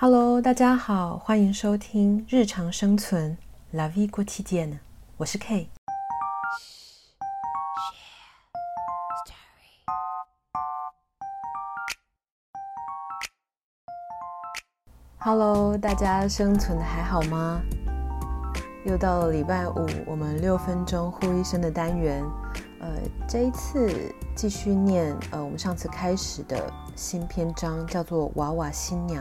[0.00, 3.36] Hello，大家好，欢迎收听日常生存
[3.72, 4.78] La Vie Quotidienne，
[5.16, 5.70] 我是 K。
[15.18, 17.60] Hello，大家生存的还好吗？
[18.86, 22.24] 又到了礼拜五，我们六分钟呼一声的单元。
[22.78, 22.88] 呃，
[23.28, 29.20] 这一次继续念呃，我们上次开始的新篇章，叫做《娃娃新娘》。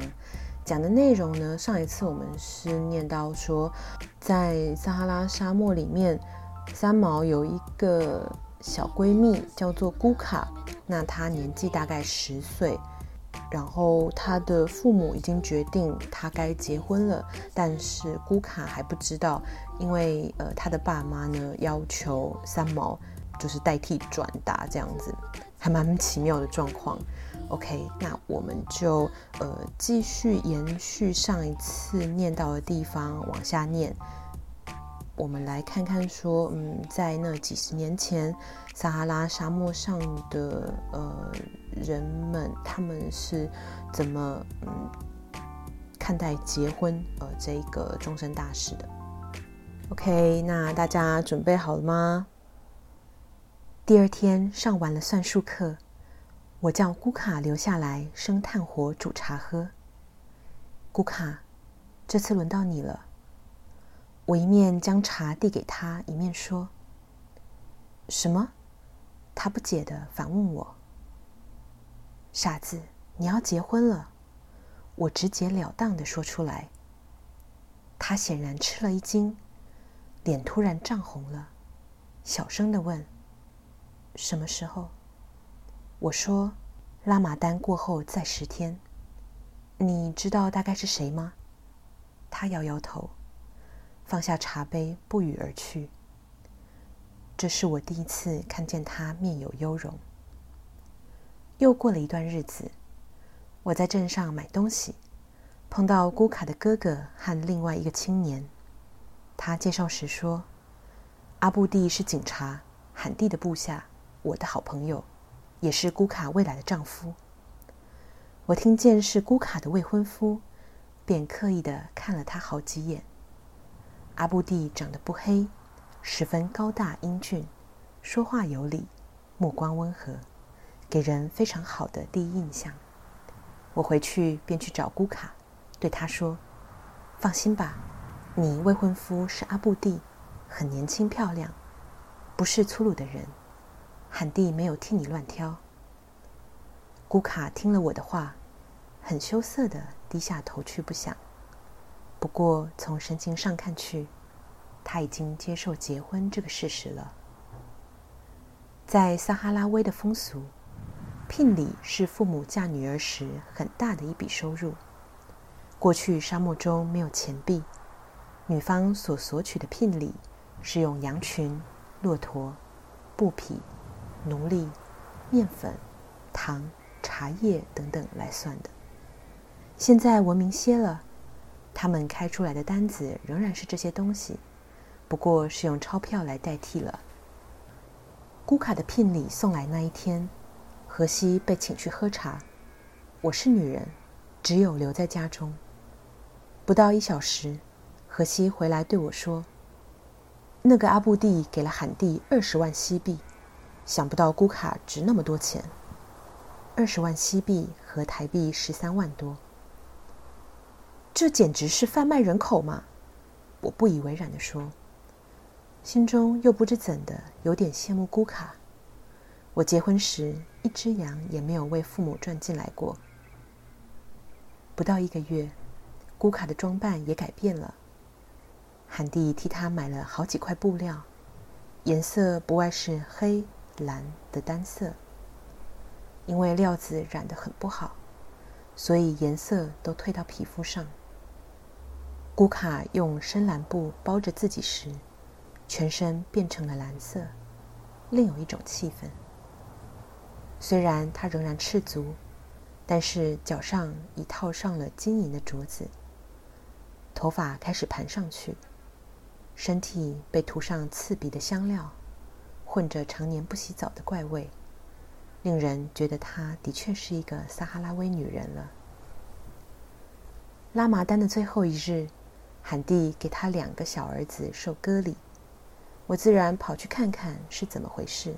[0.68, 3.71] 讲的内容呢，上一次我们是念到说，
[4.20, 6.20] 在撒哈拉沙漠里面，
[6.73, 10.45] 三毛有一个小闺蜜叫做姑卡，
[10.85, 12.77] 那她年纪大概十岁，
[13.49, 19.41] 然后她的父母已经决定她该结婚了，但是姑卡还不知道，
[19.79, 22.99] 因为呃她的爸妈呢要求三毛
[23.40, 25.15] 就是代替转达这样子，
[25.57, 26.99] 还蛮奇妙的状况。
[27.49, 33.95] OK，那我们就呃继续延续上一次念到的地方往下念。
[35.15, 38.35] 我们来看看说，嗯，在那几十年前，
[38.76, 39.98] 撒哈拉沙漠上
[40.29, 41.31] 的呃
[41.76, 43.49] 人们，他们是
[43.91, 44.89] 怎么嗯
[45.98, 48.87] 看待结婚呃这一个终身大事的
[49.89, 52.27] ？OK，那大家准备好了吗？
[53.85, 55.77] 第二天上完了算术课。
[56.60, 59.70] 我叫古卡留下来生炭火煮茶喝。
[60.91, 61.41] 古卡，
[62.08, 63.05] 这次轮到你了。
[64.25, 66.69] 我一面将茶递给他，一面说
[68.09, 68.53] ：“什么？”
[69.35, 70.75] 他不解地反问我
[72.34, 72.81] ：“傻子，
[73.18, 74.09] 你要结婚了？”
[74.96, 76.69] 我直截了当地说出来。
[78.00, 79.38] 他显然吃了一惊，
[80.24, 81.50] 脸突然涨红了，
[82.24, 83.06] 小声地问
[84.18, 84.90] ：“什么时候？”
[86.00, 86.51] 我说
[87.06, 88.79] ：“拉玛丹过后再十天，
[89.79, 91.34] 你知道大概是谁吗？”
[92.29, 93.09] 他摇摇头，
[94.06, 95.89] 放下茶杯，不语而去。
[97.35, 99.97] 这是我第一次看见他面有忧容。
[101.57, 102.69] 又过了一段日子，
[103.63, 104.93] 我在镇上买东西，
[105.67, 108.47] 碰到姑卡的哥哥和另外一个青年。
[109.35, 110.43] 他介绍时说
[111.41, 112.61] ：“阿布蒂是警察，
[112.93, 113.85] 罕蒂的部下，
[114.22, 115.03] 我的好朋友。”
[115.59, 117.13] 也是姑卡未来的丈夫。
[118.45, 120.40] 我听见是姑卡的未婚夫，
[121.06, 123.03] 便刻意的看了他好几眼。
[124.16, 125.47] 阿布蒂长得不黑，
[126.01, 127.46] 十分高大英俊，
[128.01, 128.88] 说话有理，
[129.38, 130.17] 目光温和，
[130.90, 132.73] 给人非常好的第一印象。
[133.73, 135.34] 我回去便去找姑卡，
[135.79, 136.38] 对他说
[137.19, 137.78] ：“放心吧，
[138.34, 140.00] 你未婚夫是阿布蒂，
[140.47, 141.53] 很年轻漂亮，
[142.35, 143.28] 不是粗鲁的人。”
[144.19, 145.55] 罕蒂没有替你乱挑。
[147.07, 148.33] 古卡听了我的话，
[149.00, 149.79] 很羞涩地
[150.09, 151.16] 低下头去不想。
[152.19, 154.07] 不过从神情上看去，
[154.83, 157.13] 他已经接受结婚这个事实了。
[158.88, 160.41] 在撒哈拉威的风俗，
[161.29, 164.73] 聘礼是父母嫁女儿时很大的一笔收入。
[165.78, 167.63] 过去沙漠中没有钱币，
[168.47, 170.16] 女方所索取的聘礼
[170.63, 171.61] 是用羊群、
[172.01, 172.55] 骆驼、
[173.16, 173.61] 布匹。
[174.27, 174.69] 奴隶、
[175.29, 175.73] 面粉、
[176.31, 176.69] 糖、
[177.01, 178.69] 茶叶等等来算的。
[179.77, 181.01] 现在文明些了，
[181.73, 184.39] 他们开出来的单子仍然是这些东西，
[185.07, 186.99] 不过是用钞票来代替了。
[188.45, 190.27] 姑卡的聘礼送来那一天，
[190.87, 192.39] 荷西被请去喝茶。
[193.21, 193.87] 我是女人，
[194.41, 195.53] 只有留在家中。
[196.66, 197.59] 不到一小时，
[198.07, 199.45] 荷西回来对我说
[200.63, 203.19] ：“那个阿布蒂给了罕蒂二十万西币。”
[203.87, 205.63] 想不到姑卡值那么多钱，
[206.75, 209.37] 二十万西币和台币十三万多，
[211.13, 212.83] 这简直是贩卖人口嘛！
[213.61, 214.69] 我不以为然地说，
[215.83, 218.55] 心中又不知怎的有点羡慕姑卡。
[219.53, 222.97] 我结婚时一只羊也没有为父母赚进来过。
[224.75, 225.49] 不到一个月，
[226.17, 227.73] 姑卡的装扮也改变了。
[228.85, 231.03] 罕蒂替他买了好几块布料，
[231.85, 233.45] 颜色不外是黑。
[233.78, 234.94] 蓝的单色，
[236.26, 237.96] 因为料子染得很不好，
[238.76, 240.85] 所以颜色都褪到皮肤上。
[242.35, 244.91] 姑卡用深蓝布包着自己时，
[245.68, 247.26] 全身变成了蓝色，
[248.09, 249.09] 另有一种气氛。
[250.59, 252.14] 虽然他仍然赤足，
[252.85, 255.88] 但是脚上已套上了金银的镯子，
[257.14, 258.56] 头发开始盘上去，
[259.56, 261.92] 身体被涂上刺鼻的香料。
[262.69, 264.50] 混着常年不洗澡的怪味，
[265.42, 268.69] 令人觉得她的确是一个撒哈拉威女人了。
[270.74, 272.08] 拉玛丹的最后一日，
[272.62, 275.16] 罕蒂给他两个小儿子受割礼，
[276.06, 278.36] 我自然跑去看看是怎么回事。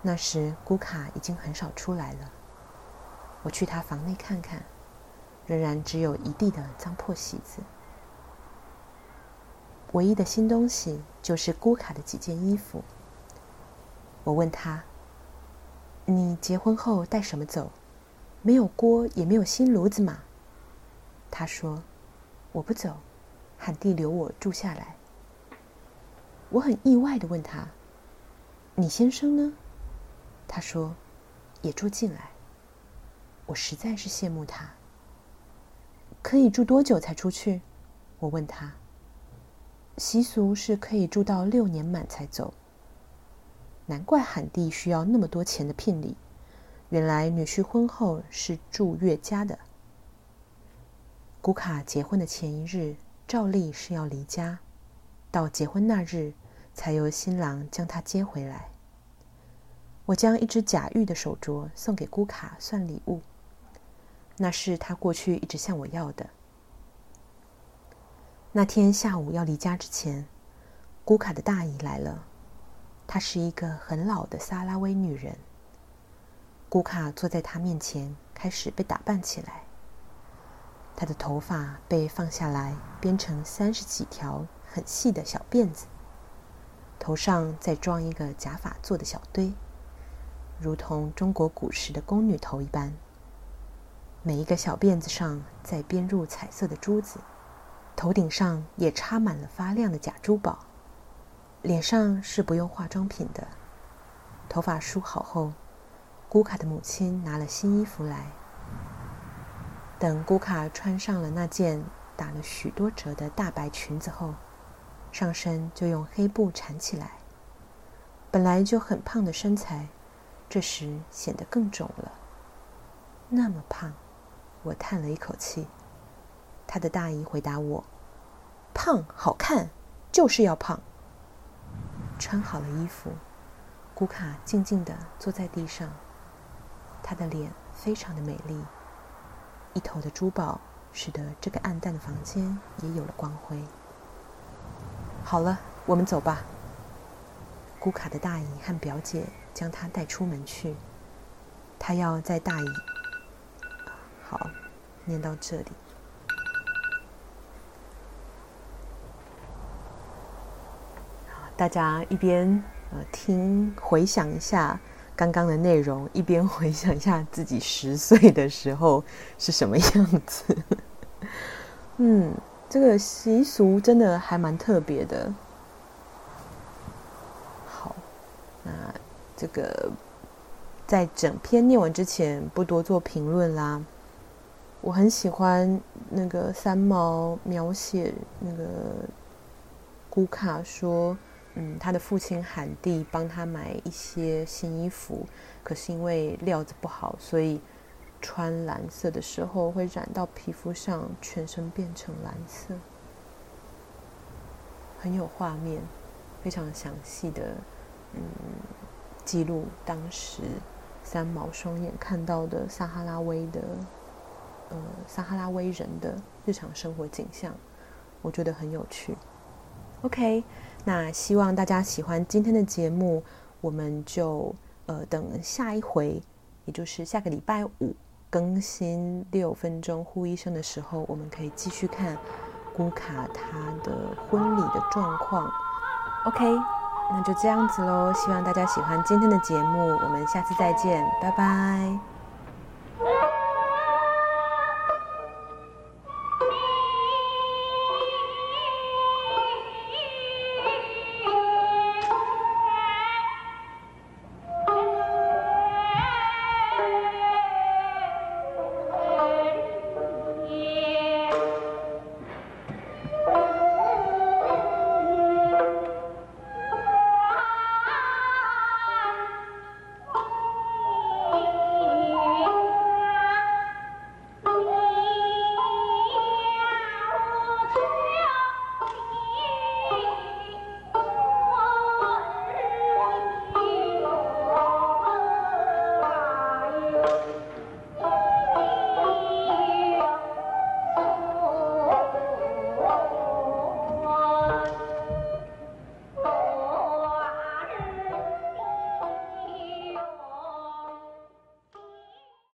[0.00, 2.32] 那时古卡已经很少出来了，
[3.42, 4.62] 我去他房内看看，
[5.46, 7.60] 仍然只有一地的脏破席子。
[9.92, 12.82] 唯一的新东西就是古卡的几件衣服。
[14.24, 14.82] 我问他
[16.06, 17.70] ：“你结婚后带什么走？
[18.42, 20.18] 没有锅，也没有新炉子吗？”
[21.30, 21.82] 他说
[22.52, 22.96] ：“我不走，
[23.58, 24.96] 罕蒂留我住下来。”
[26.50, 27.68] 我很意外地问他
[28.74, 29.52] ：“你先生呢？”
[30.48, 30.94] 他说
[31.62, 32.30] ：“也住进来。”
[33.46, 34.68] 我实在是羡慕他。
[36.22, 37.62] 可以住多久才出去？
[38.18, 38.72] 我问他。
[39.96, 42.52] 习俗是可以住到六年满才走。
[43.86, 46.16] 难怪罕地需要那么多钱的聘礼，
[46.88, 49.58] 原来女婿婚后是住岳家的。
[51.40, 52.96] 古卡结婚的前一日，
[53.26, 54.58] 照例是要离家，
[55.30, 56.32] 到结婚那日，
[56.74, 58.68] 才由新郎将她接回来。
[60.06, 63.20] 我将一只假玉的手镯送给古卡算礼物，
[64.36, 66.28] 那是他过去一直向我要的。
[68.52, 70.26] 那天下午要离家之前，
[71.04, 72.24] 古卡的大姨来了。
[73.12, 75.36] 她是一个很老的萨拉威女人。
[76.68, 79.64] 古卡坐在她面前，开始被打扮起来。
[80.94, 85.86] 她的头发被放下来，编成三十几条很细的小辫子，
[87.00, 89.52] 头上再装一个假发做的小堆，
[90.60, 92.92] 如同中国古时的宫女头一般。
[94.22, 97.18] 每一个小辫子上再编入彩色的珠子，
[97.96, 100.60] 头顶上也插满了发亮的假珠宝。
[101.62, 103.46] 脸上是不用化妆品的，
[104.48, 105.52] 头发梳好后，
[106.26, 108.32] 古卡的母亲拿了新衣服来。
[109.98, 111.84] 等古卡穿上了那件
[112.16, 114.34] 打了许多折的大白裙子后，
[115.12, 117.18] 上身就用黑布缠起来。
[118.30, 119.88] 本来就很胖的身材，
[120.48, 122.12] 这时显得更肿了。
[123.28, 123.92] 那么胖，
[124.62, 125.68] 我叹了一口气。
[126.66, 127.84] 他的大姨回答我
[128.72, 129.68] ：“胖好看，
[130.10, 130.80] 就是要胖。”
[132.20, 133.10] 穿好了衣服，
[133.94, 135.88] 古卡静静地坐在地上。
[137.02, 138.62] 她的脸非常的美丽，
[139.72, 140.60] 一头的珠宝
[140.92, 143.64] 使得这个暗淡的房间也有了光辉。
[145.24, 146.42] 好了，我们走吧。
[147.78, 150.76] 古卡的大姨和表姐将她带出门去。
[151.78, 152.66] 她要在大姨……
[154.28, 154.50] 好，
[155.06, 155.72] 念到这里。
[161.60, 164.80] 大家一边呃听回想一下
[165.14, 169.04] 刚刚的内容，一边回想一下自己十岁的时候
[169.38, 170.56] 是什么样子。
[171.98, 172.32] 嗯，
[172.66, 175.30] 这个习俗真的还蛮特别的。
[177.66, 177.94] 好，
[178.62, 178.72] 那
[179.36, 179.92] 这个
[180.86, 183.84] 在整篇念完之前不多做评论啦。
[184.80, 185.78] 我很喜欢
[186.08, 188.64] 那个三毛描写那个
[190.08, 191.14] 古卡说。
[191.54, 195.26] 嗯，他的父亲罕蒂帮他买一些新衣服，
[195.64, 197.60] 可是因为料子不好，所以
[198.22, 202.72] 穿蓝色的时候会染到皮肤上，全身变成蓝色，
[205.00, 205.82] 很有画面，
[206.40, 207.42] 非常详细的
[208.14, 208.22] 嗯
[209.24, 210.42] 记录当时
[211.02, 213.60] 三毛双眼看到的撒哈拉威的
[214.68, 214.76] 呃
[215.08, 216.16] 撒哈拉威人的
[216.46, 217.52] 日常生活景象，
[218.22, 219.16] 我觉得很有趣。
[220.02, 220.44] OK。
[220.84, 223.22] 那希望大家喜欢今天的节目，
[223.60, 224.54] 我们就
[224.86, 226.22] 呃等下一回，
[226.64, 227.94] 也就是下个礼拜五
[228.30, 232.16] 更新六分钟呼医生的时候，我们可以继续看
[232.74, 235.50] 古卡他的婚礼的状况。
[236.26, 236.44] OK，
[237.10, 238.12] 那就这样子喽。
[238.14, 242.09] 希望大家喜欢今天的节目，我们下次再见，拜拜。